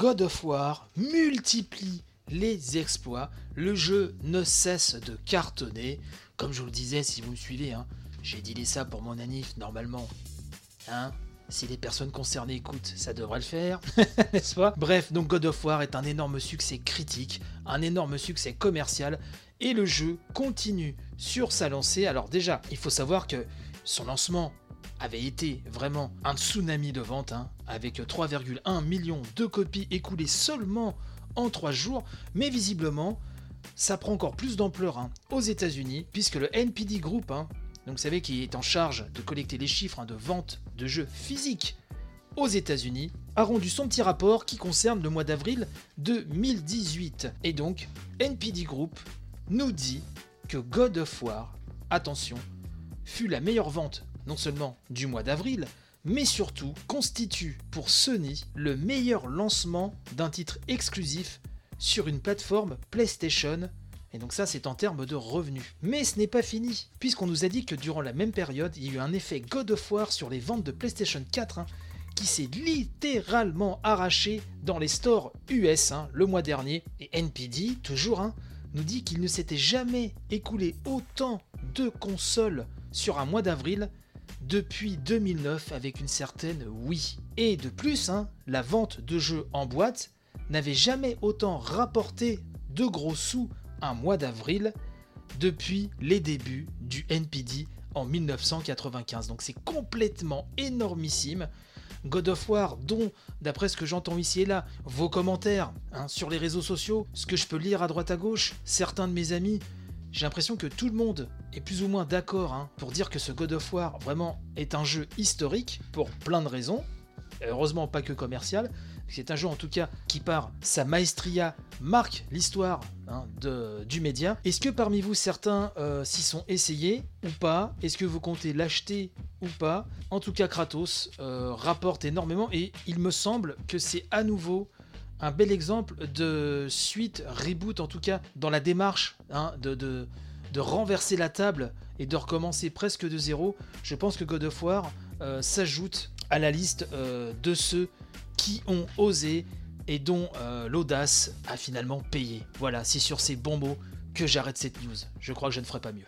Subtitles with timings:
[0.00, 3.30] God of War multiplie les exploits.
[3.54, 6.00] Le jeu ne cesse de cartonner.
[6.38, 7.86] Comme je vous le disais, si vous me suivez, hein,
[8.22, 10.08] j'ai dit ça pour mon anif normalement.
[10.88, 11.12] Hein
[11.50, 13.78] si les personnes concernées écoutent, ça devrait le faire,
[14.32, 14.72] n'est-ce pas?
[14.78, 19.18] Bref, donc God of War est un énorme succès critique, un énorme succès commercial,
[19.60, 22.06] et le jeu continue sur sa lancée.
[22.06, 23.44] Alors déjà, il faut savoir que
[23.84, 24.54] son lancement
[25.00, 30.96] avait été vraiment un tsunami de vente, hein, avec 3,1 millions de copies écoulées seulement
[31.36, 32.04] en 3 jours,
[32.34, 33.18] mais visiblement,
[33.74, 37.48] ça prend encore plus d'ampleur hein, aux États-Unis, puisque le NPD Group, hein,
[37.86, 41.08] donc vous savez qui est en charge de collecter les chiffres de vente de jeux
[41.10, 41.76] physiques
[42.36, 45.66] aux États-Unis, a rendu son petit rapport qui concerne le mois d'avril
[45.98, 47.32] 2018.
[47.42, 49.00] Et donc, NPD Group
[49.48, 50.02] nous dit
[50.48, 51.54] que God of War,
[51.90, 52.36] attention,
[53.04, 55.66] fut la meilleure vente non seulement du mois d'avril,
[56.04, 61.40] mais surtout constitue pour Sony le meilleur lancement d'un titre exclusif
[61.80, 63.68] sur une plateforme PlayStation.
[64.12, 65.74] Et donc ça c'est en termes de revenus.
[65.82, 68.84] Mais ce n'est pas fini, puisqu'on nous a dit que durant la même période, il
[68.84, 71.66] y a eu un effet God of War sur les ventes de PlayStation 4 hein,
[72.14, 76.84] qui s'est littéralement arraché dans les stores US hein, le mois dernier.
[77.00, 78.32] Et NPD, toujours, hein,
[78.74, 81.42] nous dit qu'il ne s'était jamais écoulé autant
[81.74, 83.90] de consoles sur un mois d'avril
[84.40, 87.18] depuis 2009 avec une certaine Wii.
[87.36, 90.10] Et de plus, hein, la vente de jeux en boîte
[90.48, 92.40] n'avait jamais autant rapporté
[92.74, 93.48] de gros sous
[93.82, 94.72] un mois d'avril
[95.38, 99.28] depuis les débuts du NPD en 1995.
[99.28, 101.48] Donc c'est complètement énormissime.
[102.06, 106.30] God of War, dont, d'après ce que j'entends ici et là, vos commentaires hein, sur
[106.30, 109.32] les réseaux sociaux, ce que je peux lire à droite à gauche, certains de mes
[109.32, 109.60] amis
[110.12, 113.18] j'ai l'impression que tout le monde est plus ou moins d'accord hein, pour dire que
[113.18, 116.84] ce God of War vraiment est un jeu historique pour plein de raisons.
[117.46, 118.70] Heureusement pas que commercial.
[119.08, 123.24] C'est un jeu en tout cas qui par sa maestria marque l'histoire hein,
[123.86, 124.36] du média.
[124.44, 127.74] Est-ce que parmi vous certains euh, s'y sont essayés ou pas?
[127.82, 129.12] Est-ce que vous comptez l'acheter
[129.42, 129.86] ou pas?
[130.10, 134.68] En tout cas Kratos euh, rapporte énormément et il me semble que c'est à nouveau
[135.22, 140.06] un bel exemple de suite, reboot en tout cas, dans la démarche hein, de,
[140.56, 143.56] renverser la table et de recommencer presque de zéro.
[143.82, 147.88] Je pense que God of War euh, s'ajoute à la liste euh, de ceux
[148.36, 149.44] qui ont osé
[149.86, 152.44] et dont euh, l'audace a finalement payé.
[152.58, 153.76] Voilà, c'est sur ces bons mots
[154.14, 154.96] que j'arrête cette news.
[155.20, 156.06] Je crois que je ne ferai pas mieux.